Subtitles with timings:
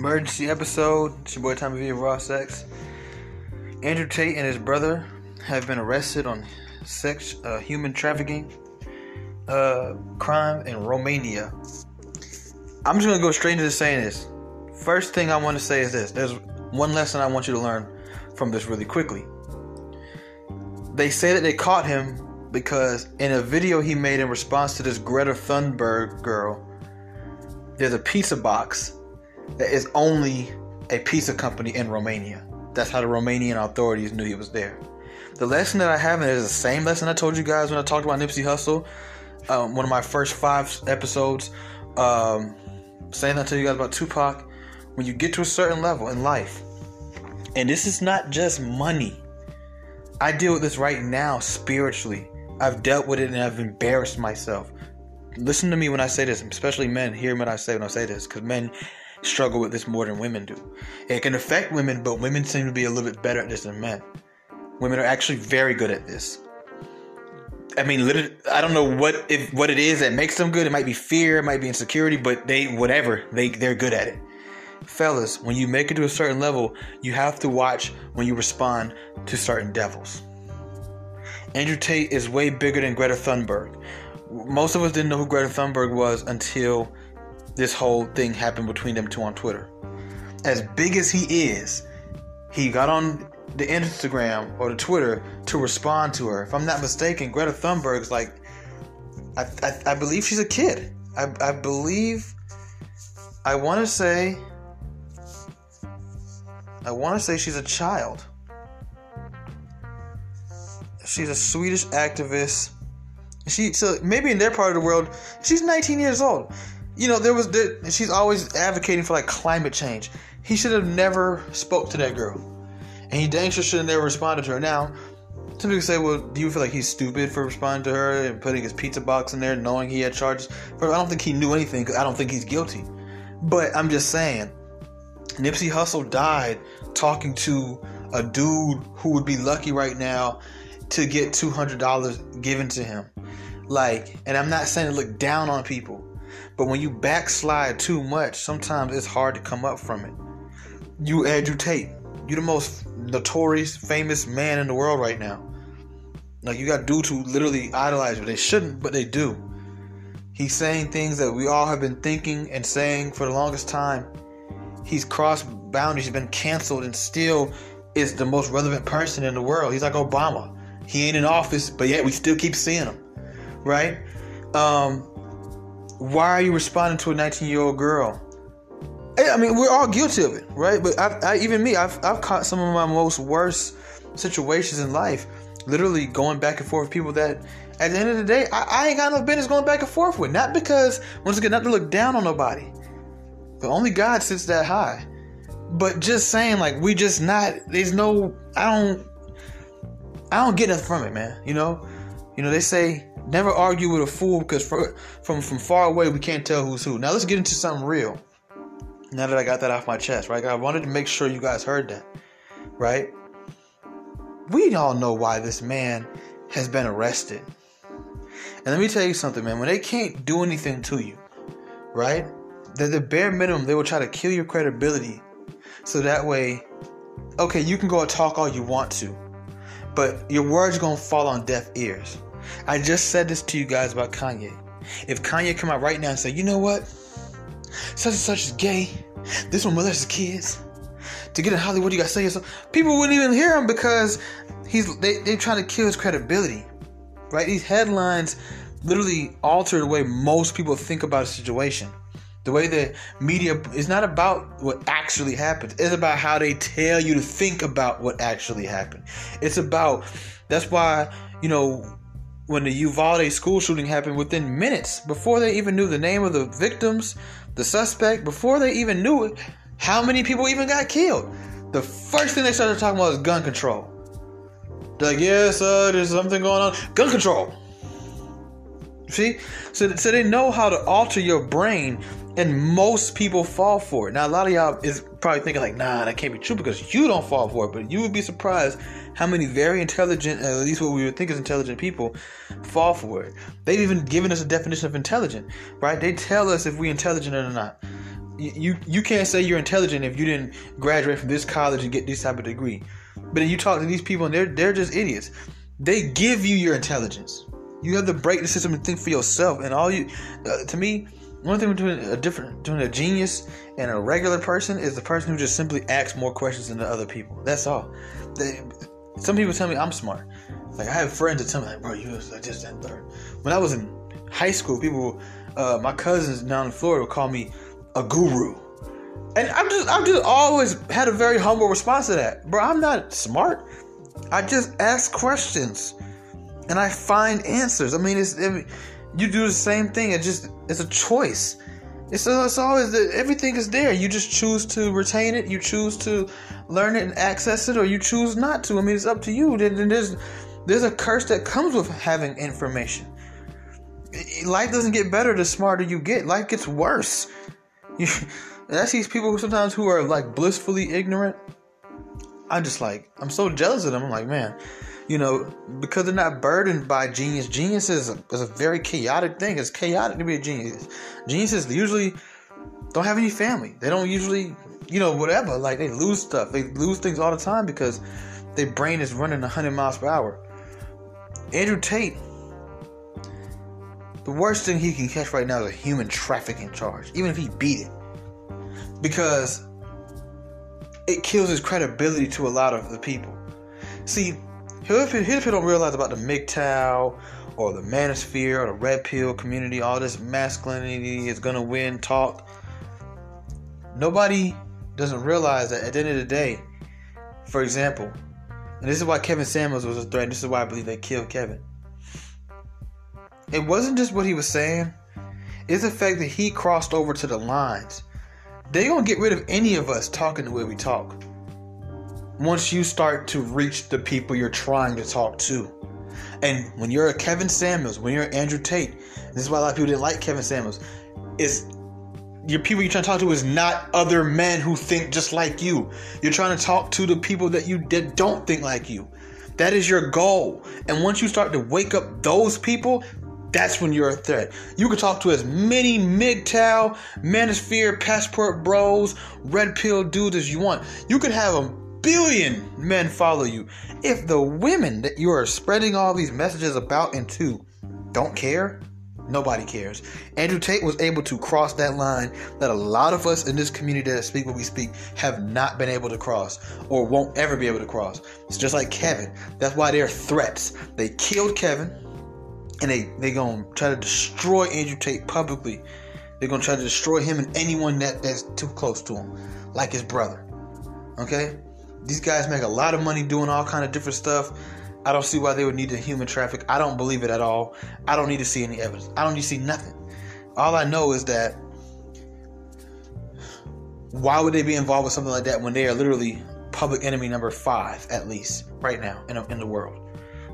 [0.00, 1.12] emergency episode.
[1.20, 2.64] It's your boy Tommy V of Raw Sex.
[3.82, 5.04] Andrew Tate and his brother
[5.44, 6.46] have been arrested on
[6.86, 8.50] sex, uh, human trafficking
[9.46, 11.52] uh, crime in Romania.
[12.86, 14.26] I'm just gonna go straight into saying this.
[14.82, 16.32] First thing I want to say is this: there's
[16.70, 17.86] one lesson I want you to learn
[18.36, 19.26] from this really quickly.
[20.94, 24.82] They say that they caught him because in a video he made in response to
[24.82, 26.66] this Greta Thunberg girl,
[27.76, 28.94] there's a pizza box
[29.58, 30.52] that is only
[30.90, 32.44] a pizza company in Romania.
[32.74, 34.78] That's how the Romanian authorities knew he was there.
[35.36, 37.82] The lesson that I have is the same lesson I told you guys when I
[37.82, 38.84] talked about Nipsey Hussle,
[39.48, 41.50] um, one of my first five episodes.
[41.96, 42.54] Um,
[43.12, 44.48] saying that to you guys about Tupac.
[44.94, 46.62] When you get to a certain level in life,
[47.56, 49.18] and this is not just money.
[50.20, 52.28] I deal with this right now spiritually.
[52.60, 54.70] I've dealt with it and I've embarrassed myself.
[55.36, 57.14] Listen to me when I say this, especially men.
[57.14, 58.70] Hear what I say when I say this, because men
[59.22, 60.56] struggle with this more than women do.
[61.08, 63.64] It can affect women, but women seem to be a little bit better at this
[63.64, 64.02] than men.
[64.80, 66.40] Women are actually very good at this.
[67.78, 68.00] I mean,
[68.50, 70.66] I don't know what if what it is that makes them good.
[70.66, 74.08] It might be fear, it might be insecurity, but they whatever they they're good at
[74.08, 74.18] it.
[74.84, 78.34] Fellas, when you make it to a certain level, you have to watch when you
[78.34, 78.94] respond
[79.26, 80.22] to certain devils.
[81.54, 83.80] Andrew Tate is way bigger than Greta Thunberg.
[84.30, 86.92] Most of us didn't know who Greta Thunberg was until
[87.60, 89.68] this whole thing happened between them two on Twitter.
[90.46, 91.86] As big as he is,
[92.50, 96.42] he got on the Instagram or the Twitter to respond to her.
[96.42, 98.32] If I'm not mistaken, Greta Thunberg's like,
[99.36, 100.96] I, I, I believe she's a kid.
[101.18, 102.34] I, I believe,
[103.44, 104.38] I want to say,
[106.86, 108.24] I want to say she's a child.
[111.04, 112.70] She's a Swedish activist.
[113.48, 115.10] She so maybe in their part of the world,
[115.42, 116.54] she's 19 years old.
[117.00, 120.10] You know, there was there, she's always advocating for like climate change.
[120.42, 122.38] He should have never spoke to that girl,
[123.04, 124.60] and he dang sure should have never responded to her.
[124.60, 124.92] Now,
[125.56, 128.38] some people say, well, do you feel like he's stupid for responding to her and
[128.38, 130.50] putting his pizza box in there, knowing he had charges?
[130.78, 132.84] But I don't think he knew anything because I don't think he's guilty.
[133.44, 134.52] But I'm just saying,
[135.38, 136.60] Nipsey Hussle died
[136.92, 137.80] talking to
[138.12, 140.40] a dude who would be lucky right now
[140.90, 143.06] to get $200 given to him.
[143.68, 146.04] Like, and I'm not saying to look down on people,
[146.56, 150.12] but when you backslide too much, sometimes it's hard to come up from it.
[151.02, 151.88] You, Andrew Tate,
[152.28, 155.46] you're the most notorious, famous man in the world right now.
[156.42, 158.24] Like, you got dudes who literally idolize you.
[158.24, 159.36] They shouldn't, but they do.
[160.32, 164.06] He's saying things that we all have been thinking and saying for the longest time.
[164.84, 167.52] He's crossed boundaries, he's been canceled, and still
[167.94, 169.72] is the most relevant person in the world.
[169.72, 170.56] He's like Obama.
[170.86, 172.98] He ain't in office, but yet we still keep seeing him,
[173.64, 173.98] right?
[174.54, 175.09] Um,
[176.00, 178.20] why are you responding to a 19 year old girl?
[179.18, 180.82] Hey, I mean, we're all guilty of it, right?
[180.82, 183.76] But I, I, even me, I've, I've caught some of my most worst
[184.18, 185.26] situations in life,
[185.66, 187.42] literally going back and forth with people that,
[187.80, 189.88] at the end of the day, I, I ain't got no business going back and
[189.88, 190.32] forth with.
[190.32, 192.66] Not because, once again, not to look down on nobody,
[193.60, 195.06] but only God sits that high.
[195.72, 197.54] But just saying, like, we just not.
[197.68, 198.34] There's no.
[198.56, 199.06] I don't.
[200.32, 201.40] I don't get nothing from it, man.
[201.46, 201.86] You know,
[202.36, 206.08] you know they say never argue with a fool because from from from far away
[206.08, 206.98] we can't tell who's who.
[206.98, 208.20] Now let's get into something real.
[209.12, 210.44] Now that I got that off my chest, right?
[210.44, 212.04] I wanted to make sure you guys heard that,
[212.78, 213.10] right?
[214.50, 216.06] We all know why this man
[216.50, 217.42] has been arrested.
[218.56, 219.58] And let me tell you something, man.
[219.58, 221.18] When they can't do anything to you,
[221.94, 222.26] right?
[222.76, 225.20] That the bare minimum they will try to kill your credibility,
[225.84, 226.62] so that way,
[227.38, 229.16] okay, you can go and talk all you want to
[229.94, 232.18] but your words gonna fall on deaf ears.
[232.66, 234.56] I just said this to you guys about Kanye.
[235.08, 236.86] If Kanye come out right now and say, you know what,
[237.96, 238.90] such and such is gay,
[239.50, 240.62] this one molested kids.
[241.34, 242.68] To get in Hollywood, you gotta say yourself.
[242.72, 244.20] People wouldn't even hear him because
[244.68, 246.64] he's they they trying to kill his credibility.
[247.30, 247.46] Right?
[247.46, 248.36] These headlines
[248.84, 251.88] literally alter the way most people think about a situation.
[252.44, 255.74] The way the media is not about what actually happened.
[255.78, 259.04] It's about how they tell you to think about what actually happened.
[259.42, 260.04] It's about
[260.48, 261.12] that's why,
[261.42, 261.84] you know,
[262.50, 266.32] when the Uvalde school shooting happened within minutes before they even knew the name of
[266.32, 267.14] the victims,
[267.54, 269.38] the suspect, before they even knew it,
[269.76, 271.32] how many people even got killed.
[271.70, 273.88] The first thing they started talking about was gun control.
[274.98, 276.94] They're like, yes, uh, there's something going on.
[276.96, 277.54] Gun control.
[279.08, 279.38] See?
[279.72, 282.02] So, so they know how to alter your brain
[282.36, 284.12] and most people fall for it.
[284.14, 286.94] Now, a lot of y'all is probably thinking like, "Nah, that can't be true because
[286.94, 288.78] you don't fall for it." But you would be surprised
[289.14, 292.14] how many very intelligent, at least what we would think is intelligent people,
[292.62, 293.34] fall for it.
[293.64, 295.46] They've even given us a definition of intelligent,
[295.80, 296.00] right?
[296.00, 297.82] They tell us if we're intelligent or not.
[298.38, 302.06] you you can't say you're intelligent if you didn't graduate from this college and get
[302.06, 302.82] this type of degree.
[303.32, 305.30] But you talk to these people and they're they're just idiots.
[305.78, 307.46] They give you your intelligence.
[307.82, 309.60] You have to break the system and think for yourself.
[309.60, 310.08] And all you,
[310.46, 311.08] uh, to me,
[311.42, 313.48] one thing between a different between a genius
[313.78, 316.86] and a regular person is the person who just simply asks more questions than the
[316.86, 317.40] other people.
[317.44, 317.92] That's all.
[318.36, 318.60] They,
[319.18, 320.26] some people tell me I'm smart.
[320.72, 323.04] Like I have friends that tell me, like, bro, you was like just that third.
[323.42, 323.90] When I was in
[324.30, 325.20] high school, people,
[325.56, 327.50] uh, my cousins down in Florida would call me
[327.96, 328.58] a guru.
[329.36, 332.50] And I'm just I've just always had a very humble response to that.
[332.50, 333.66] Bro, I'm not smart.
[334.30, 335.94] I just ask questions
[336.68, 337.94] and I find answers.
[337.94, 338.66] I mean, it's it,
[339.16, 340.12] you do the same thing.
[340.12, 341.56] It just it's a choice.
[342.10, 343.92] It's, it's always everything is there.
[343.92, 345.46] You just choose to retain it.
[345.46, 346.28] You choose to
[346.68, 348.78] learn it and access it, or you choose not to.
[348.78, 349.56] I mean, it's up to you.
[349.56, 350.16] Then there's
[350.66, 353.06] there's a curse that comes with having information.
[354.44, 356.26] Life doesn't get better the smarter you get.
[356.26, 357.28] Life gets worse.
[357.98, 358.04] I
[358.86, 361.36] see people sometimes who are like blissfully ignorant.
[362.50, 364.02] I'm just like, I'm so jealous of them.
[364.02, 364.58] I'm like, man,
[365.10, 367.48] you know, because they're not burdened by genius.
[367.48, 369.58] Genius is a, is a very chaotic thing.
[369.58, 370.88] It's chaotic to be a genius.
[371.26, 372.14] Geniuses usually
[372.92, 373.74] don't have any family.
[373.80, 374.54] They don't usually,
[374.88, 375.58] you know, whatever.
[375.58, 376.52] Like they lose stuff.
[376.52, 378.00] They lose things all the time because
[378.54, 380.38] their brain is running 100 miles per hour.
[381.52, 382.14] Andrew Tate,
[384.22, 387.36] the worst thing he can catch right now is a human trafficking charge, even if
[387.36, 387.90] he beat it.
[389.00, 389.66] Because
[391.08, 393.36] it kills his credibility to a lot of the people.
[394.04, 394.36] See,
[394.90, 397.16] here's what people don't realize about the MGTOW
[397.56, 402.48] or the manosphere or the red pill community, all this masculinity is gonna win talk.
[403.96, 404.52] Nobody
[404.96, 406.60] doesn't realize that at the end of the day,
[407.46, 408.10] for example,
[408.80, 410.28] and this is why Kevin Samuels was a threat.
[410.28, 411.60] This is why I believe they killed Kevin.
[413.52, 414.92] It wasn't just what he was saying,
[415.68, 418.02] it's the fact that he crossed over to the lines.
[418.72, 421.14] They gonna get rid of any of us talking the way we talk.
[422.40, 425.70] Once you start to reach the people you're trying to talk to.
[426.42, 428.98] And when you're a Kevin Samuels, when you're Andrew Tate,
[429.34, 430.80] this is why a lot of people didn't like Kevin Samuels,
[431.36, 431.66] is
[432.48, 435.60] your people you're trying to talk to is not other men who think just like
[435.60, 435.90] you.
[436.22, 439.06] You're trying to talk to the people that you that don't think like you.
[439.58, 440.64] That is your goal.
[440.88, 443.04] And once you start to wake up those people,
[443.52, 444.52] that's when you're a threat.
[444.78, 449.14] You can talk to as many MGTOW, Manosphere, Passport Bros,
[449.44, 450.82] Red Pill dudes as you want.
[451.10, 453.68] You could have a billion men follow you.
[454.02, 457.64] If the women that you are spreading all these messages about and to
[458.12, 458.80] don't care,
[459.30, 460.02] Nobody cares.
[460.36, 463.70] Andrew Tate was able to cross that line that a lot of us in this
[463.70, 466.58] community that speak what we speak have not been able to cross
[466.88, 468.20] or won't ever be able to cross.
[468.48, 469.32] It's just like Kevin.
[469.58, 470.70] That's why they're threats.
[470.96, 471.92] They killed Kevin
[472.82, 475.80] and they they gonna try to destroy Andrew Tate publicly.
[476.40, 479.38] They're gonna try to destroy him and anyone that, that's too close to him,
[479.74, 480.44] like his brother.
[481.20, 481.56] Okay?
[482.04, 484.58] These guys make a lot of money doing all kind of different stuff.
[485.04, 486.64] I don't see why they would need to human traffic.
[486.68, 487.74] I don't believe it at all.
[488.06, 489.10] I don't need to see any evidence.
[489.16, 489.94] I don't need to see nothing.
[490.56, 491.54] All I know is that
[494.10, 496.42] why would they be involved with something like that when they are literally
[496.72, 499.98] public enemy number five, at least, right now in, in the world?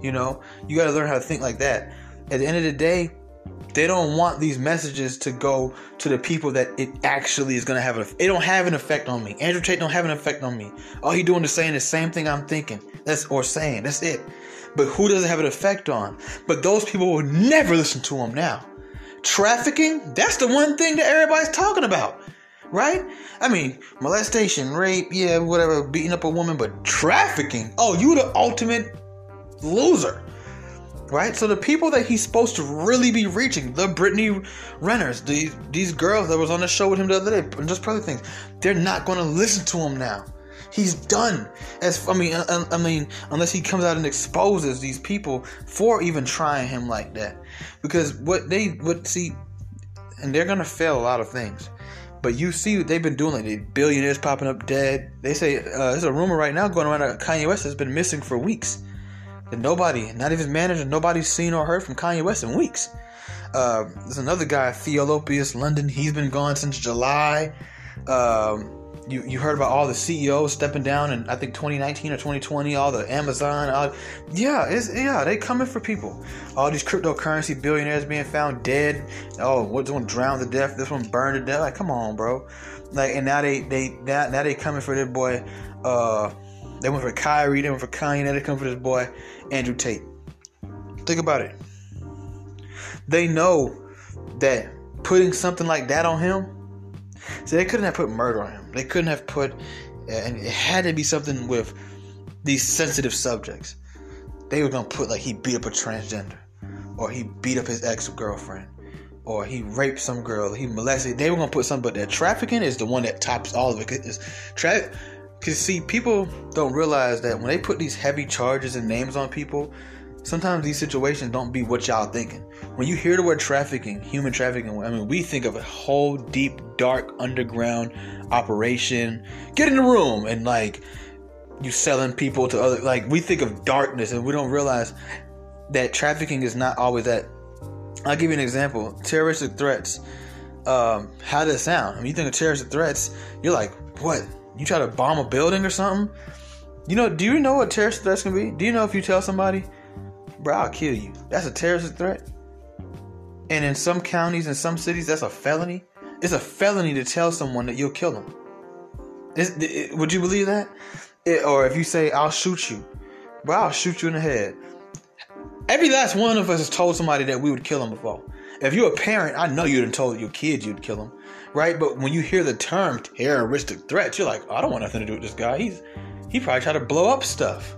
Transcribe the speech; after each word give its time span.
You 0.02 0.12
know, 0.12 0.42
you 0.68 0.76
got 0.76 0.84
to 0.84 0.92
learn 0.92 1.08
how 1.08 1.14
to 1.14 1.20
think 1.20 1.40
like 1.40 1.58
that. 1.58 1.92
At 2.30 2.38
the 2.38 2.46
end 2.46 2.56
of 2.56 2.62
the 2.62 2.72
day, 2.72 3.12
they 3.76 3.86
don't 3.86 4.16
want 4.16 4.40
these 4.40 4.58
messages 4.58 5.18
to 5.18 5.30
go 5.30 5.74
to 5.98 6.08
the 6.08 6.16
people 6.16 6.50
that 6.52 6.68
it 6.78 6.88
actually 7.04 7.56
is 7.56 7.66
to 7.66 7.78
have. 7.78 7.98
A, 7.98 8.06
it 8.18 8.26
don't 8.26 8.42
have 8.42 8.66
an 8.66 8.72
effect 8.72 9.06
on 9.06 9.22
me. 9.22 9.36
Andrew 9.38 9.60
Tate 9.60 9.78
don't 9.78 9.90
have 9.90 10.06
an 10.06 10.10
effect 10.10 10.42
on 10.42 10.56
me. 10.56 10.72
All 11.02 11.10
he 11.10 11.22
doing 11.22 11.44
is 11.44 11.52
saying 11.52 11.74
the 11.74 11.80
same 11.80 12.10
thing 12.10 12.26
I'm 12.26 12.46
thinking. 12.46 12.80
That's 13.04 13.26
or 13.26 13.42
saying. 13.42 13.82
That's 13.82 14.02
it. 14.02 14.22
But 14.76 14.86
who 14.86 15.08
does 15.08 15.24
it 15.24 15.28
have 15.28 15.40
an 15.40 15.46
effect 15.46 15.90
on? 15.90 16.16
But 16.46 16.62
those 16.62 16.86
people 16.86 17.12
will 17.12 17.22
never 17.22 17.76
listen 17.76 18.00
to 18.02 18.16
him 18.16 18.32
now. 18.32 18.64
Trafficking. 19.22 20.14
That's 20.14 20.38
the 20.38 20.48
one 20.48 20.78
thing 20.78 20.96
that 20.96 21.04
everybody's 21.04 21.50
talking 21.50 21.84
about. 21.84 22.18
Right? 22.70 23.04
I 23.42 23.48
mean, 23.50 23.78
molestation, 24.00 24.72
rape, 24.72 25.08
yeah, 25.12 25.36
whatever, 25.36 25.86
beating 25.86 26.12
up 26.12 26.24
a 26.24 26.30
woman, 26.30 26.56
but 26.56 26.82
trafficking. 26.82 27.74
Oh, 27.76 27.94
you 27.94 28.14
the 28.14 28.34
ultimate 28.34 28.96
loser 29.62 30.22
right? 31.10 31.36
So 31.36 31.46
the 31.46 31.56
people 31.56 31.90
that 31.90 32.06
he's 32.06 32.22
supposed 32.22 32.56
to 32.56 32.62
really 32.62 33.10
be 33.10 33.26
reaching, 33.26 33.72
the 33.72 33.88
Brittany 33.88 34.30
Renners, 34.80 35.24
these 35.24 35.56
these 35.70 35.92
girls 35.92 36.28
that 36.28 36.38
was 36.38 36.50
on 36.50 36.60
the 36.60 36.68
show 36.68 36.88
with 36.88 36.98
him 36.98 37.08
the 37.08 37.16
other 37.16 37.42
day, 37.42 37.56
and 37.58 37.68
just 37.68 37.86
other 37.86 38.00
things, 38.00 38.22
they're 38.60 38.74
not 38.74 39.06
going 39.06 39.18
to 39.18 39.24
listen 39.24 39.64
to 39.66 39.78
him 39.78 39.98
now. 39.98 40.24
He's 40.72 40.94
done. 40.94 41.48
As 41.80 42.06
I 42.08 42.12
mean, 42.12 42.34
I, 42.34 42.64
I, 42.70 42.76
mean, 42.76 43.08
unless 43.30 43.52
he 43.52 43.60
comes 43.60 43.84
out 43.84 43.96
and 43.96 44.04
exposes 44.04 44.80
these 44.80 44.98
people 44.98 45.44
for 45.66 46.02
even 46.02 46.24
trying 46.24 46.68
him 46.68 46.88
like 46.88 47.14
that, 47.14 47.36
because 47.82 48.14
what 48.14 48.50
they 48.50 48.76
would 48.80 49.06
see, 49.06 49.32
and 50.22 50.34
they're 50.34 50.44
gonna 50.44 50.64
fail 50.64 50.98
a 50.98 51.02
lot 51.02 51.20
of 51.20 51.28
things. 51.28 51.70
But 52.22 52.34
you 52.34 52.50
see, 52.50 52.78
what 52.78 52.88
they've 52.88 53.02
been 53.02 53.14
doing 53.14 53.32
like 53.32 53.44
the 53.44 53.58
billionaires 53.58 54.18
popping 54.18 54.48
up 54.48 54.66
dead. 54.66 55.12
They 55.22 55.34
say 55.34 55.58
uh, 55.58 55.92
there's 55.92 56.04
a 56.04 56.12
rumor 56.12 56.36
right 56.36 56.52
now 56.52 56.66
going 56.66 56.86
around 56.86 57.00
that 57.00 57.20
Kanye 57.20 57.46
West 57.46 57.62
has 57.62 57.74
been 57.74 57.94
missing 57.94 58.20
for 58.20 58.36
weeks 58.36 58.82
that 59.50 59.58
nobody, 59.58 60.12
not 60.12 60.32
even 60.32 60.52
manager, 60.52 60.84
nobody's 60.84 61.28
seen 61.28 61.54
or 61.54 61.64
heard 61.64 61.82
from 61.82 61.94
Kanye 61.94 62.22
West 62.22 62.42
in 62.42 62.56
weeks. 62.56 62.88
Uh, 63.54 63.84
there's 64.00 64.18
another 64.18 64.44
guy, 64.44 64.72
Theophilus 64.72 65.54
London. 65.54 65.88
He's 65.88 66.12
been 66.12 66.30
gone 66.30 66.56
since 66.56 66.78
July. 66.78 67.52
Um, 68.06 68.86
you, 69.08 69.22
you 69.22 69.38
heard 69.38 69.56
about 69.56 69.70
all 69.70 69.86
the 69.86 69.94
CEOs 69.94 70.52
stepping 70.52 70.82
down 70.82 71.12
in 71.12 71.28
I 71.28 71.36
think 71.36 71.54
2019 71.54 72.12
or 72.12 72.16
2020. 72.16 72.74
All 72.74 72.90
the 72.90 73.10
Amazon, 73.10 73.70
all, 73.70 73.94
yeah, 74.32 74.66
it's 74.68 74.92
yeah, 74.92 75.24
they 75.24 75.36
coming 75.36 75.66
for 75.66 75.80
people. 75.80 76.24
All 76.56 76.70
these 76.70 76.82
cryptocurrency 76.82 77.60
billionaires 77.60 78.04
being 78.04 78.24
found 78.24 78.64
dead. 78.64 79.08
Oh, 79.38 79.62
what's 79.62 79.90
one 79.90 80.04
drowned 80.04 80.42
to 80.42 80.50
death? 80.50 80.76
This 80.76 80.90
one 80.90 81.04
burned 81.08 81.38
to 81.38 81.44
death. 81.44 81.60
Like, 81.60 81.76
come 81.76 81.90
on, 81.90 82.16
bro. 82.16 82.48
Like, 82.92 83.14
and 83.14 83.24
now 83.24 83.42
they 83.42 83.60
they 83.60 83.90
now, 84.02 84.28
now 84.28 84.42
they 84.42 84.54
coming 84.54 84.80
for 84.80 84.94
their 84.94 85.06
boy. 85.06 85.44
Uh, 85.84 86.32
they 86.80 86.88
went 86.88 87.02
for 87.02 87.12
Kyrie, 87.12 87.62
they 87.62 87.70
went 87.70 87.80
for 87.80 87.86
Kanye, 87.88 88.24
now 88.24 88.32
they 88.32 88.40
come 88.40 88.58
for 88.58 88.64
this 88.64 88.78
boy, 88.78 89.08
Andrew 89.50 89.74
Tate. 89.74 90.02
Think 91.04 91.20
about 91.20 91.40
it. 91.40 91.54
They 93.08 93.28
know 93.28 93.76
that 94.40 94.68
putting 95.02 95.32
something 95.32 95.66
like 95.66 95.88
that 95.88 96.04
on 96.04 96.20
him 96.20 96.56
So 97.44 97.56
they 97.56 97.64
couldn't 97.64 97.84
have 97.84 97.94
put 97.94 98.08
murder 98.08 98.42
on 98.42 98.52
him. 98.52 98.72
They 98.72 98.84
couldn't 98.84 99.08
have 99.08 99.26
put, 99.26 99.52
and 100.08 100.36
it 100.36 100.52
had 100.52 100.84
to 100.84 100.92
be 100.92 101.02
something 101.02 101.48
with 101.48 101.74
these 102.44 102.62
sensitive 102.62 103.14
subjects. 103.14 103.76
They 104.48 104.62
were 104.62 104.68
gonna 104.68 104.88
put 104.88 105.08
like 105.08 105.20
he 105.20 105.32
beat 105.32 105.56
up 105.56 105.66
a 105.66 105.70
transgender, 105.70 106.38
or 106.96 107.10
he 107.10 107.24
beat 107.24 107.58
up 107.58 107.66
his 107.66 107.84
ex 107.84 108.08
girlfriend, 108.08 108.68
or 109.24 109.44
he 109.44 109.62
raped 109.62 109.98
some 109.98 110.22
girl, 110.22 110.54
he 110.54 110.66
molested. 110.66 111.18
They 111.18 111.30
were 111.30 111.36
gonna 111.36 111.50
put 111.50 111.66
something, 111.66 111.82
but 111.82 111.94
that 111.94 112.08
trafficking 112.08 112.62
is 112.62 112.76
the 112.76 112.86
one 112.86 113.02
that 113.04 113.20
tops 113.20 113.54
all 113.54 113.72
of 113.72 113.80
it. 113.80 114.18
Tra- 114.54 114.90
Cause 115.40 115.58
see, 115.58 115.80
people 115.80 116.26
don't 116.52 116.72
realize 116.72 117.20
that 117.20 117.38
when 117.38 117.46
they 117.46 117.58
put 117.58 117.78
these 117.78 117.94
heavy 117.94 118.26
charges 118.26 118.74
and 118.74 118.88
names 118.88 119.16
on 119.16 119.28
people, 119.28 119.72
sometimes 120.22 120.64
these 120.64 120.78
situations 120.78 121.30
don't 121.30 121.52
be 121.52 121.62
what 121.62 121.86
y'all 121.86 122.06
thinking. 122.06 122.40
When 122.74 122.88
you 122.88 122.96
hear 122.96 123.16
the 123.16 123.22
word 123.22 123.38
trafficking, 123.38 124.00
human 124.00 124.32
trafficking, 124.32 124.82
I 124.82 124.90
mean, 124.90 125.06
we 125.06 125.22
think 125.22 125.44
of 125.44 125.54
a 125.54 125.62
whole 125.62 126.16
deep, 126.16 126.60
dark, 126.76 127.14
underground 127.20 127.92
operation. 128.32 129.24
Get 129.54 129.68
in 129.68 129.76
the 129.76 129.82
room 129.82 130.26
and 130.26 130.44
like 130.44 130.82
you 131.62 131.70
selling 131.70 132.12
people 132.12 132.48
to 132.48 132.60
other. 132.60 132.80
Like 132.80 133.08
we 133.08 133.20
think 133.20 133.42
of 133.42 133.64
darkness, 133.64 134.12
and 134.12 134.24
we 134.24 134.32
don't 134.32 134.50
realize 134.50 134.92
that 135.70 135.92
trafficking 135.92 136.42
is 136.42 136.56
not 136.56 136.78
always 136.78 137.04
that. 137.04 137.26
I'll 138.04 138.16
give 138.16 138.30
you 138.30 138.34
an 138.34 138.40
example: 138.40 138.92
terroristic 139.04 139.56
threats. 139.56 140.00
Um, 140.66 141.10
how 141.22 141.44
does 141.44 141.54
it 141.54 141.58
sound? 141.60 141.98
Mean, 141.98 142.06
you 142.06 142.12
think 142.12 142.26
of 142.26 142.34
terroristic 142.34 142.72
threats, 142.72 143.16
you're 143.40 143.52
like, 143.52 143.72
what? 144.00 144.26
You 144.58 144.66
try 144.66 144.78
to 144.78 144.88
bomb 144.88 145.18
a 145.18 145.28
building 145.28 145.64
or 145.64 145.70
something? 145.70 146.14
You 146.88 146.96
know? 146.96 147.08
Do 147.08 147.24
you 147.24 147.38
know 147.40 147.54
what 147.54 147.70
terrorist 147.70 148.02
threats 148.02 148.22
can 148.22 148.34
be? 148.34 148.50
Do 148.50 148.64
you 148.64 148.72
know 148.72 148.84
if 148.84 148.94
you 148.94 149.02
tell 149.02 149.22
somebody 149.22 149.64
bro, 150.46 150.54
I'll 150.56 150.70
kill 150.70 150.94
you. 150.94 151.12
That's 151.28 151.46
a 151.46 151.50
terrorist 151.50 151.96
threat. 151.96 152.22
And 153.50 153.64
in 153.64 153.74
some 153.74 154.00
counties 154.00 154.46
and 154.46 154.56
some 154.56 154.78
cities, 154.78 155.08
that's 155.08 155.22
a 155.22 155.28
felony. 155.28 155.84
It's 156.22 156.32
a 156.32 156.38
felony 156.38 156.94
to 156.94 157.04
tell 157.04 157.32
someone 157.32 157.66
that 157.66 157.74
you'll 157.74 157.90
kill 157.90 158.12
them. 158.12 158.34
It, 159.36 159.96
would 159.96 160.12
you 160.12 160.20
believe 160.20 160.46
that? 160.46 160.68
It, 161.24 161.44
or 161.44 161.66
if 161.66 161.76
you 161.76 161.82
say, 161.82 162.12
I'll 162.12 162.30
shoot 162.30 162.70
you, 162.70 162.86
bro, 163.44 163.56
I'll 163.56 163.70
shoot 163.70 164.02
you 164.02 164.08
in 164.08 164.14
the 164.14 164.20
head. 164.20 164.56
Every 165.68 165.90
last 165.90 166.14
one 166.14 166.38
of 166.38 166.48
us 166.48 166.58
has 166.58 166.70
told 166.70 166.94
somebody 166.94 167.24
that 167.24 167.40
we 167.40 167.50
would 167.50 167.64
kill 167.64 167.80
them 167.80 167.90
before. 167.90 168.22
If 168.62 168.72
you're 168.72 168.92
a 168.92 168.96
parent, 168.96 169.36
I 169.36 169.48
know 169.48 169.64
you'd 169.64 169.84
have 169.84 169.92
told 169.92 170.18
your 170.20 170.30
kids 170.30 170.64
you'd 170.64 170.80
kill 170.80 170.96
them, 170.96 171.12
right? 171.56 171.78
But 171.80 171.98
when 171.98 172.12
you 172.12 172.20
hear 172.20 172.44
the 172.44 172.54
term 172.54 173.00
terroristic 173.00 173.88
threat, 173.88 174.18
you're 174.18 174.28
like, 174.28 174.42
oh, 174.48 174.54
I 174.54 174.60
don't 174.60 174.70
want 174.70 174.82
nothing 174.82 175.00
to 175.00 175.06
do 175.06 175.14
with 175.14 175.22
this 175.22 175.34
guy. 175.34 175.58
He's 175.58 175.82
he 176.28 176.38
probably 176.38 176.60
tried 176.60 176.74
to 176.74 176.80
blow 176.80 177.08
up 177.08 177.24
stuff 177.24 177.76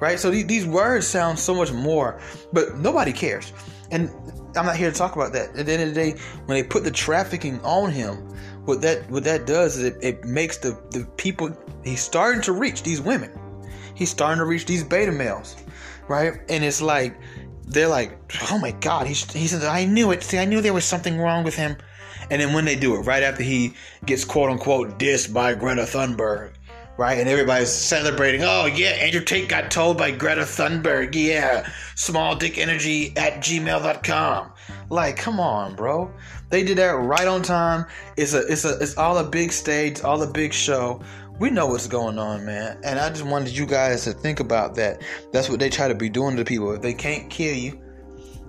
right? 0.00 0.18
So 0.18 0.30
these, 0.30 0.46
these 0.46 0.66
words 0.66 1.06
sound 1.06 1.38
so 1.38 1.54
much 1.54 1.72
more, 1.72 2.20
but 2.52 2.76
nobody 2.76 3.12
cares. 3.12 3.52
And 3.90 4.10
I'm 4.56 4.66
not 4.66 4.76
here 4.76 4.90
to 4.90 4.96
talk 4.96 5.16
about 5.16 5.32
that. 5.32 5.56
At 5.56 5.66
the 5.66 5.72
end 5.72 5.82
of 5.82 5.88
the 5.88 5.94
day, 5.94 6.18
when 6.46 6.56
they 6.56 6.62
put 6.62 6.84
the 6.84 6.90
trafficking 6.90 7.60
on 7.60 7.90
him, 7.90 8.16
what 8.64 8.82
that 8.82 9.08
what 9.10 9.22
that 9.24 9.46
does 9.46 9.76
is 9.76 9.84
it, 9.84 9.96
it 10.02 10.24
makes 10.24 10.58
the, 10.58 10.72
the 10.90 11.06
people 11.16 11.56
he's 11.84 12.00
starting 12.00 12.42
to 12.42 12.52
reach 12.52 12.82
these 12.82 13.00
women. 13.00 13.30
He's 13.94 14.10
starting 14.10 14.38
to 14.38 14.44
reach 14.44 14.66
these 14.66 14.82
beta 14.82 15.12
males, 15.12 15.56
right? 16.08 16.40
And 16.48 16.64
it's 16.64 16.82
like 16.82 17.16
they're 17.62 17.88
like, 17.88 18.18
oh 18.50 18.58
my 18.58 18.72
god, 18.72 19.06
he's 19.06 19.30
he 19.32 19.46
says, 19.46 19.64
I 19.64 19.84
knew 19.84 20.10
it. 20.10 20.24
See, 20.24 20.38
I 20.38 20.44
knew 20.44 20.60
there 20.60 20.74
was 20.74 20.84
something 20.84 21.18
wrong 21.18 21.44
with 21.44 21.54
him. 21.54 21.76
And 22.30 22.40
then 22.40 22.52
when 22.52 22.64
they 22.64 22.76
do 22.76 22.96
it, 22.96 23.00
right 23.00 23.22
after 23.22 23.42
he 23.42 23.74
gets 24.04 24.24
quote 24.24 24.50
unquote 24.50 24.98
dissed 24.98 25.32
by 25.32 25.54
Greta 25.54 25.82
Thunberg, 25.82 26.52
right? 26.96 27.18
And 27.18 27.28
everybody's 27.28 27.70
celebrating. 27.70 28.42
Oh, 28.42 28.66
yeah, 28.66 28.90
Andrew 28.90 29.22
Tate 29.22 29.48
got 29.48 29.70
told 29.70 29.98
by 29.98 30.10
Greta 30.10 30.42
Thunberg. 30.42 31.14
Yeah, 31.14 31.68
small 31.94 32.34
dick 32.34 32.58
energy 32.58 33.16
at 33.16 33.34
gmail.com. 33.34 34.52
Like, 34.90 35.16
come 35.16 35.40
on, 35.40 35.76
bro. 35.76 36.12
They 36.50 36.62
did 36.62 36.78
that 36.78 36.90
right 36.90 37.26
on 37.26 37.42
time. 37.42 37.86
It's 38.16 38.32
a, 38.34 38.46
it's 38.46 38.64
a, 38.64 38.78
it's 38.78 38.96
all 38.96 39.18
a 39.18 39.24
big 39.24 39.52
stage, 39.52 40.00
all 40.02 40.22
a 40.22 40.26
big 40.26 40.52
show. 40.52 41.02
We 41.38 41.50
know 41.50 41.66
what's 41.66 41.86
going 41.86 42.18
on, 42.18 42.46
man. 42.46 42.80
And 42.82 42.98
I 42.98 43.10
just 43.10 43.24
wanted 43.24 43.50
you 43.56 43.66
guys 43.66 44.04
to 44.04 44.12
think 44.12 44.40
about 44.40 44.74
that. 44.76 45.02
That's 45.32 45.50
what 45.50 45.60
they 45.60 45.68
try 45.68 45.86
to 45.86 45.94
be 45.94 46.08
doing 46.08 46.36
to 46.36 46.44
people. 46.44 46.72
If 46.72 46.82
they 46.82 46.94
can't 46.94 47.28
kill 47.28 47.54
you, 47.54 47.78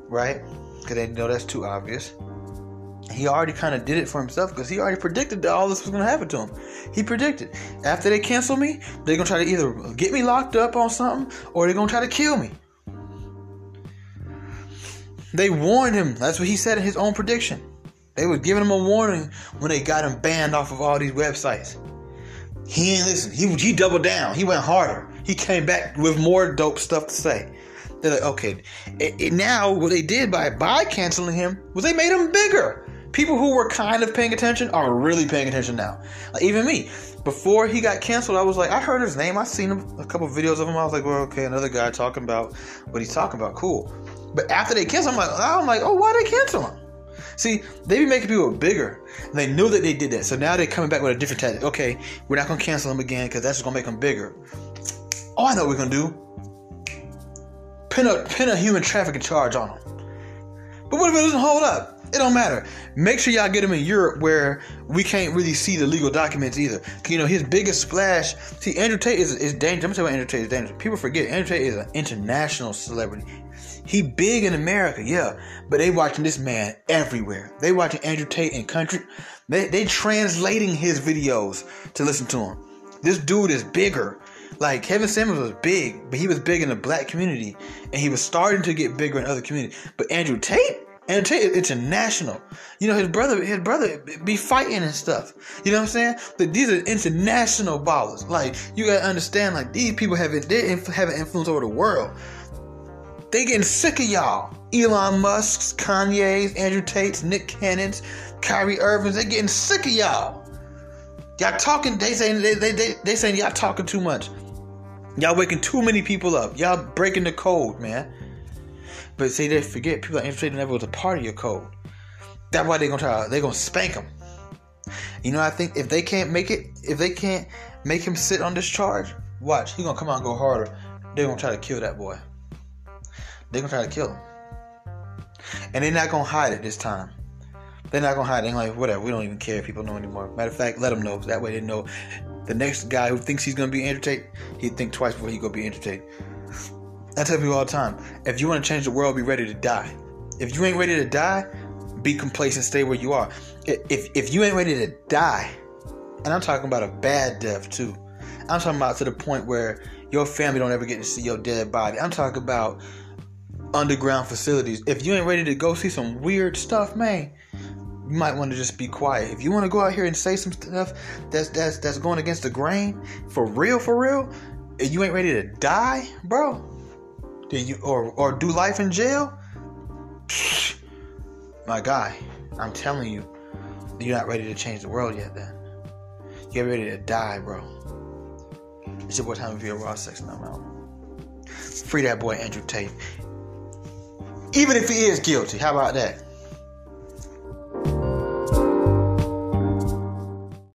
right? 0.07 0.41
Because 0.79 0.95
they 0.95 1.07
know 1.07 1.27
that's 1.27 1.43
too 1.43 1.65
obvious 1.65 2.13
he 3.11 3.27
already 3.27 3.53
kind 3.53 3.73
of 3.73 3.85
did 3.85 3.97
it 3.97 4.07
for 4.07 4.19
himself 4.19 4.51
because 4.51 4.69
he 4.69 4.79
already 4.79 4.99
predicted 4.99 5.41
that 5.41 5.51
all 5.51 5.69
this 5.69 5.81
was 5.81 5.89
going 5.89 6.03
to 6.03 6.09
happen 6.09 6.27
to 6.29 6.41
him. 6.41 6.51
He 6.93 7.03
predicted 7.03 7.49
after 7.83 8.09
they 8.09 8.19
cancel 8.19 8.57
me, 8.57 8.81
they're 9.05 9.15
going 9.15 9.19
to 9.19 9.25
try 9.25 9.43
to 9.43 9.49
either 9.49 9.93
get 9.93 10.11
me 10.11 10.23
locked 10.23 10.55
up 10.55 10.75
on 10.75 10.89
something 10.89 11.31
or 11.53 11.65
they're 11.65 11.75
going 11.75 11.87
to 11.87 11.91
try 11.91 12.01
to 12.01 12.07
kill 12.07 12.37
me. 12.37 12.51
They 15.33 15.49
warned 15.49 15.95
him. 15.95 16.15
That's 16.15 16.39
what 16.39 16.47
he 16.47 16.57
said 16.57 16.77
in 16.77 16.83
his 16.83 16.97
own 16.97 17.13
prediction. 17.13 17.61
They 18.15 18.25
were 18.25 18.37
giving 18.37 18.63
him 18.63 18.71
a 18.71 18.77
warning 18.77 19.31
when 19.59 19.69
they 19.69 19.81
got 19.81 20.03
him 20.03 20.19
banned 20.19 20.55
off 20.55 20.71
of 20.71 20.81
all 20.81 20.97
these 20.97 21.11
websites. 21.11 21.77
He 22.67 22.95
ain't 22.95 23.05
listen. 23.05 23.31
He, 23.31 23.53
he 23.55 23.73
doubled 23.73 24.03
down. 24.03 24.35
He 24.35 24.43
went 24.43 24.61
harder. 24.61 25.07
He 25.23 25.35
came 25.35 25.65
back 25.65 25.95
with 25.97 26.19
more 26.19 26.53
dope 26.53 26.79
stuff 26.79 27.07
to 27.07 27.13
say. 27.13 27.53
They're 28.01 28.11
like, 28.11 28.23
okay, 28.23 28.63
it, 28.99 29.15
it, 29.19 29.33
now 29.33 29.71
what 29.71 29.89
they 29.89 30.01
did 30.01 30.31
by 30.31 30.49
by 30.49 30.85
canceling 30.85 31.35
him 31.35 31.59
was 31.73 31.83
they 31.83 31.93
made 31.93 32.11
him 32.11 32.31
bigger 32.31 32.86
people 33.11 33.37
who 33.37 33.55
were 33.55 33.69
kind 33.69 34.03
of 34.03 34.13
paying 34.13 34.33
attention 34.33 34.69
are 34.71 34.93
really 34.93 35.27
paying 35.27 35.47
attention 35.47 35.75
now. 35.75 36.01
Like 36.33 36.43
even 36.43 36.65
me, 36.65 36.89
before 37.23 37.67
he 37.67 37.81
got 37.81 38.01
canceled, 38.01 38.37
I 38.37 38.41
was 38.41 38.57
like, 38.57 38.71
I 38.71 38.79
heard 38.79 39.01
his 39.01 39.17
name, 39.17 39.37
I 39.37 39.43
seen 39.43 39.71
him, 39.71 39.99
a 39.99 40.05
couple 40.05 40.27
videos 40.27 40.59
of 40.59 40.67
him. 40.67 40.77
I 40.77 40.83
was 40.83 40.93
like, 40.93 41.05
well, 41.05 41.21
okay, 41.23 41.45
another 41.45 41.69
guy 41.69 41.91
talking 41.91 42.23
about 42.23 42.55
what 42.89 43.01
he's 43.01 43.13
talking 43.13 43.39
about, 43.39 43.55
cool. 43.55 43.93
But 44.33 44.49
after 44.51 44.73
they 44.73 44.85
canceled, 44.85 45.15
I'm 45.15 45.19
like, 45.19 45.39
I'm 45.39 45.65
like, 45.65 45.81
oh, 45.83 45.93
why 45.93 46.13
they 46.13 46.29
cancel 46.29 46.67
him? 46.67 46.79
See, 47.35 47.61
they 47.85 47.99
be 47.99 48.05
making 48.05 48.29
people 48.29 48.51
bigger. 48.51 49.01
They 49.33 49.51
knew 49.51 49.69
that 49.69 49.83
they 49.83 49.93
did 49.93 50.11
that, 50.11 50.25
so 50.25 50.35
now 50.35 50.57
they're 50.57 50.67
coming 50.67 50.89
back 50.89 51.01
with 51.01 51.15
a 51.15 51.19
different 51.19 51.39
tactic. 51.39 51.63
Okay, 51.63 51.97
we're 52.27 52.35
not 52.35 52.47
gonna 52.47 52.59
cancel 52.59 52.91
him 52.91 52.99
again 52.99 53.27
because 53.27 53.43
that's 53.43 53.57
just 53.57 53.63
gonna 53.63 53.75
make 53.75 53.85
him 53.85 53.99
bigger. 53.99 54.35
Oh, 55.37 55.45
I 55.45 55.53
know 55.53 55.65
what 55.65 55.69
we're 55.69 55.77
gonna 55.77 55.89
do. 55.91 56.15
Pin 57.89 58.07
a 58.07 58.23
pin 58.25 58.49
a 58.49 58.55
human 58.55 58.81
trafficking 58.81 59.21
charge 59.21 59.55
on 59.55 59.69
him. 59.69 59.79
But 60.89 60.99
what 60.99 61.09
if 61.09 61.15
it 61.15 61.25
doesn't 61.25 61.39
hold 61.39 61.63
up? 61.63 61.96
It 62.13 62.19
don't 62.19 62.33
matter. 62.33 62.65
Make 62.95 63.19
sure 63.19 63.33
y'all 63.33 63.49
get 63.49 63.63
him 63.63 63.73
in 63.73 63.83
Europe 63.83 64.21
where 64.21 64.61
we 64.87 65.03
can't 65.03 65.35
really 65.35 65.53
see 65.53 65.75
the 65.75 65.85
legal 65.85 66.09
documents 66.09 66.57
either. 66.57 66.81
You 67.07 67.17
know, 67.17 67.25
his 67.25 67.43
biggest 67.43 67.81
splash. 67.81 68.35
See, 68.59 68.77
Andrew 68.77 68.97
Tate 68.97 69.19
is, 69.19 69.35
is 69.35 69.53
dangerous. 69.53 69.83
I'm 69.85 69.93
telling 69.93 70.13
you, 70.13 70.21
Andrew 70.21 70.27
Tate 70.27 70.43
is 70.43 70.49
dangerous. 70.49 70.81
People 70.81 70.97
forget 70.97 71.29
Andrew 71.29 71.57
Tate 71.57 71.67
is 71.67 71.75
an 71.75 71.89
international 71.93 72.71
celebrity. 72.73 73.25
He 73.85 74.01
big 74.01 74.43
in 74.43 74.53
America, 74.53 75.01
yeah, 75.03 75.39
but 75.69 75.77
they 75.77 75.91
watching 75.91 76.23
this 76.23 76.37
man 76.37 76.75
everywhere. 76.89 77.53
They 77.59 77.71
watching 77.71 78.03
Andrew 78.03 78.25
Tate 78.25 78.53
in 78.53 78.65
country. 78.65 78.99
They 79.49 79.67
they 79.67 79.85
translating 79.85 80.75
his 80.75 80.99
videos 80.99 81.65
to 81.93 82.03
listen 82.03 82.27
to 82.27 82.37
him. 82.37 82.57
This 83.01 83.17
dude 83.17 83.51
is 83.51 83.63
bigger. 83.63 84.19
Like 84.59 84.81
Kevin 84.81 85.07
Samuels 85.07 85.39
was 85.39 85.53
big, 85.61 86.09
but 86.09 86.19
he 86.19 86.27
was 86.27 86.39
big 86.39 86.61
in 86.61 86.69
the 86.69 86.75
black 86.75 87.07
community, 87.07 87.55
and 87.83 87.95
he 87.95 88.09
was 88.09 88.21
starting 88.21 88.61
to 88.63 88.73
get 88.73 88.97
bigger 88.97 89.19
in 89.19 89.25
other 89.25 89.41
communities. 89.41 89.77
But 89.97 90.11
Andrew 90.11 90.39
Tate, 90.39 90.86
and 91.07 91.25
it's 91.31 91.71
international. 91.71 92.41
You 92.79 92.87
know, 92.89 92.95
his 92.95 93.07
brother, 93.07 93.43
his 93.43 93.59
brother 93.59 94.03
be 94.23 94.35
fighting 94.35 94.83
and 94.83 94.93
stuff. 94.93 95.33
You 95.63 95.71
know 95.71 95.79
what 95.79 95.83
I'm 95.83 95.89
saying? 95.89 96.15
But 96.37 96.53
these 96.53 96.69
are 96.69 96.79
international 96.79 97.79
ballers. 97.79 98.27
Like 98.27 98.55
you 98.75 98.85
gotta 98.85 99.05
understand, 99.05 99.55
like 99.55 99.71
these 99.71 99.93
people 99.93 100.15
have 100.15 100.31
they 100.47 100.69
have 100.69 101.09
an 101.09 101.15
influence 101.15 101.47
over 101.47 101.61
the 101.61 101.67
world. 101.67 102.11
They 103.31 103.45
getting 103.45 103.63
sick 103.63 103.99
of 103.99 104.05
y'all. 104.05 104.53
Elon 104.73 105.19
Musk's, 105.19 105.73
Kanye's, 105.73 106.53
Andrew 106.55 106.81
Tate's, 106.81 107.23
Nick 107.23 107.47
Cannon's, 107.47 108.01
Kyrie 108.41 108.79
Irving's. 108.79 109.15
They 109.15 109.25
getting 109.25 109.47
sick 109.47 109.85
of 109.85 109.91
y'all. 109.91 110.43
Y'all 111.39 111.57
talking. 111.57 111.97
They 111.97 112.13
saying 112.13 112.41
they 112.41 112.53
they 112.53 112.71
they, 112.73 112.95
they 113.03 113.15
saying 113.15 113.37
y'all 113.37 113.51
talking 113.51 113.85
too 113.85 114.01
much. 114.01 114.29
Y'all 115.17 115.35
waking 115.35 115.61
too 115.61 115.81
many 115.81 116.01
people 116.01 116.35
up. 116.35 116.57
Y'all 116.57 116.83
breaking 116.95 117.23
the 117.23 117.31
code, 117.31 117.79
man. 117.79 118.13
But 119.17 119.31
see, 119.31 119.47
they 119.47 119.61
forget 119.61 120.01
people 120.03 120.19
are 120.19 120.23
infiltrating 120.23 120.57
never 120.57 120.73
was 120.73 120.83
a 120.83 120.87
part 120.87 121.17
of 121.17 121.23
your 121.23 121.33
code. 121.33 121.67
That's 122.51 122.67
why 122.67 122.77
they're 122.77 122.87
gonna 122.87 122.99
try. 122.99 123.27
They're 123.27 123.41
gonna 123.41 123.53
spank 123.53 123.93
him. 123.93 124.05
You 125.23 125.31
know, 125.31 125.41
I 125.41 125.49
think 125.49 125.75
if 125.75 125.89
they 125.89 126.01
can't 126.01 126.31
make 126.31 126.49
it, 126.51 126.67
if 126.83 126.97
they 126.97 127.09
can't 127.09 127.47
make 127.83 128.01
him 128.01 128.15
sit 128.15 128.41
on 128.41 128.53
this 128.53 128.67
charge, 128.67 129.13
watch, 129.41 129.75
he 129.75 129.83
gonna 129.83 129.97
come 129.97 130.07
out 130.07 130.17
and 130.17 130.23
go 130.23 130.35
harder. 130.35 130.77
They're 131.15 131.25
gonna 131.25 131.39
try 131.39 131.51
to 131.51 131.57
kill 131.57 131.79
that 131.81 131.97
boy. 131.97 132.17
They're 133.51 133.61
gonna 133.61 133.73
try 133.73 133.83
to 133.83 133.89
kill 133.89 134.09
him, 134.09 134.19
and 135.73 135.83
they're 135.83 135.91
not 135.91 136.09
gonna 136.09 136.23
hide 136.23 136.53
it 136.53 136.61
this 136.61 136.77
time. 136.77 137.09
They're 137.89 138.01
not 138.01 138.15
gonna 138.15 138.27
hide 138.27 138.43
it. 138.43 138.47
They're 138.47 138.55
like, 138.55 138.75
whatever. 138.75 138.99
We 138.99 139.11
don't 139.11 139.23
even 139.23 139.37
care 139.37 139.57
if 139.57 139.65
people 139.65 139.83
know 139.83 139.97
anymore. 139.97 140.29
Matter 140.35 140.51
of 140.51 140.57
fact, 140.57 140.79
let 140.79 140.89
them 140.89 141.01
know. 141.01 141.17
That 141.19 141.41
way 141.41 141.51
they 141.51 141.61
know. 141.61 141.85
The 142.45 142.53
next 142.53 142.85
guy 142.85 143.09
who 143.09 143.17
thinks 143.17 143.43
he's 143.43 143.55
gonna 143.55 143.71
be 143.71 143.87
entertained, 143.87 144.25
he'd 144.59 144.77
think 144.77 144.93
twice 144.93 145.13
before 145.13 145.29
he 145.29 145.37
go 145.37 145.49
be 145.49 145.65
entertained. 145.65 146.03
I 147.17 147.23
tell 147.23 147.37
people 147.37 147.53
all 147.53 147.65
the 147.65 147.71
time 147.71 147.97
if 148.25 148.39
you 148.39 148.47
want 148.47 148.63
to 148.63 148.67
change 148.67 148.85
the 148.85 148.91
world, 148.91 149.15
be 149.15 149.23
ready 149.23 149.45
to 149.45 149.53
die. 149.53 149.93
If 150.39 150.55
you 150.55 150.65
ain't 150.65 150.77
ready 150.77 150.95
to 150.95 151.05
die, 151.05 151.47
be 152.03 152.13
complacent, 152.13 152.63
stay 152.63 152.83
where 152.83 152.97
you 152.97 153.13
are. 153.13 153.29
If, 153.65 154.09
if 154.15 154.33
you 154.33 154.43
ain't 154.43 154.55
ready 154.55 154.75
to 154.75 154.93
die, 155.09 155.51
and 156.23 156.33
I'm 156.33 156.41
talking 156.41 156.67
about 156.67 156.83
a 156.83 156.87
bad 156.87 157.39
death 157.39 157.69
too, 157.69 157.95
I'm 158.49 158.59
talking 158.59 158.77
about 158.77 158.97
to 158.97 159.03
the 159.03 159.11
point 159.11 159.45
where 159.45 159.83
your 160.11 160.25
family 160.25 160.59
don't 160.59 160.71
ever 160.71 160.85
get 160.85 160.97
to 160.97 161.03
see 161.03 161.21
your 161.21 161.37
dead 161.37 161.71
body. 161.71 161.99
I'm 161.99 162.11
talking 162.11 162.41
about 162.41 162.81
underground 163.73 164.27
facilities. 164.27 164.83
If 164.87 165.05
you 165.05 165.13
ain't 165.15 165.25
ready 165.25 165.43
to 165.43 165.55
go 165.55 165.73
see 165.73 165.89
some 165.89 166.21
weird 166.21 166.55
stuff, 166.55 166.95
man, 166.95 167.31
you 167.53 168.15
might 168.15 168.35
want 168.35 168.51
to 168.51 168.57
just 168.57 168.77
be 168.77 168.87
quiet. 168.87 169.31
If 169.31 169.43
you 169.43 169.51
want 169.51 169.65
to 169.65 169.69
go 169.69 169.81
out 169.81 169.93
here 169.93 170.05
and 170.05 170.15
say 170.15 170.35
some 170.35 170.53
stuff 170.53 170.93
that's 171.29 171.49
that's 171.49 171.79
that's 171.79 171.97
going 171.97 172.19
against 172.19 172.43
the 172.43 172.49
grain, 172.49 173.03
for 173.27 173.45
real, 173.45 173.79
for 173.79 173.97
real, 173.99 174.31
and 174.79 174.89
you 174.89 175.03
ain't 175.03 175.13
ready 175.13 175.33
to 175.33 175.43
die, 175.43 176.07
bro. 176.23 176.76
Do 177.49 177.57
you 177.57 177.77
or 177.81 178.11
or 178.11 178.33
do 178.33 178.51
life 178.51 178.79
in 178.79 178.91
jail? 178.91 179.37
My 181.65 181.81
guy, 181.81 182.17
I'm 182.59 182.73
telling 182.73 183.11
you, 183.11 183.27
you're 183.99 184.17
not 184.17 184.27
ready 184.27 184.43
to 184.43 184.53
change 184.53 184.81
the 184.81 184.89
world 184.89 185.15
yet. 185.15 185.33
Then 185.33 185.53
you're 186.51 186.65
ready 186.65 186.85
to 186.85 186.97
die, 186.97 187.39
bro. 187.39 187.63
It's 189.07 189.17
your 189.17 189.25
boy 189.25 189.35
Tommy 189.35 189.59
V. 189.59 189.69
Raw 189.71 189.95
Sex, 189.95 190.19
and 190.19 190.29
I'm 190.29 190.43
out. 190.43 191.47
Free 191.47 192.01
that 192.03 192.19
boy 192.19 192.35
Andrew 192.35 192.63
Tate. 192.65 192.91
Even 194.53 194.75
if 194.75 194.89
he 194.89 195.05
is 195.05 195.19
guilty, 195.19 195.57
how 195.57 195.71
about 195.71 195.93
that? 195.93 196.23